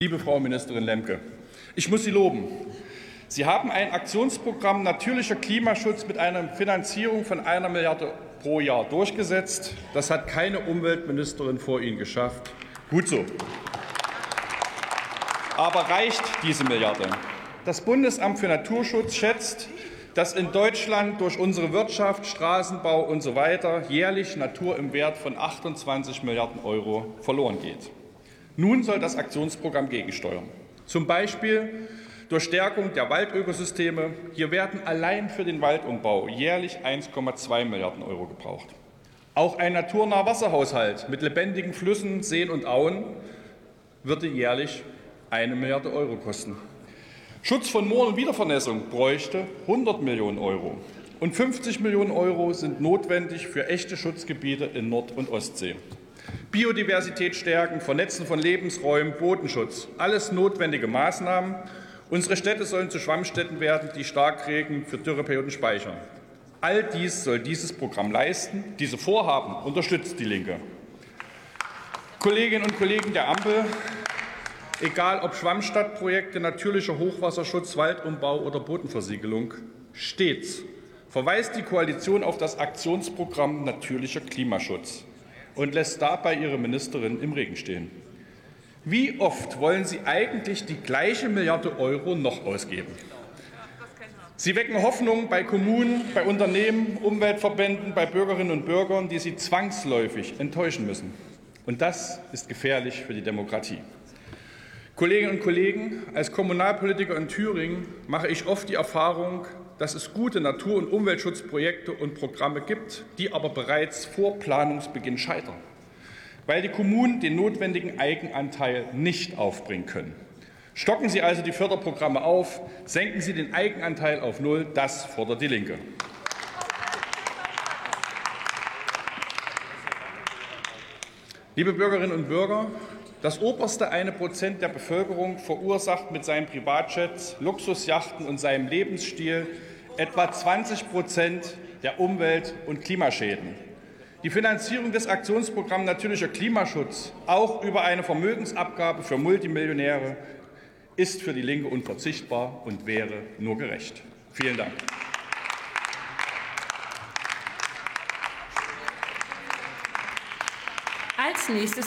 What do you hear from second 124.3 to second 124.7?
Null,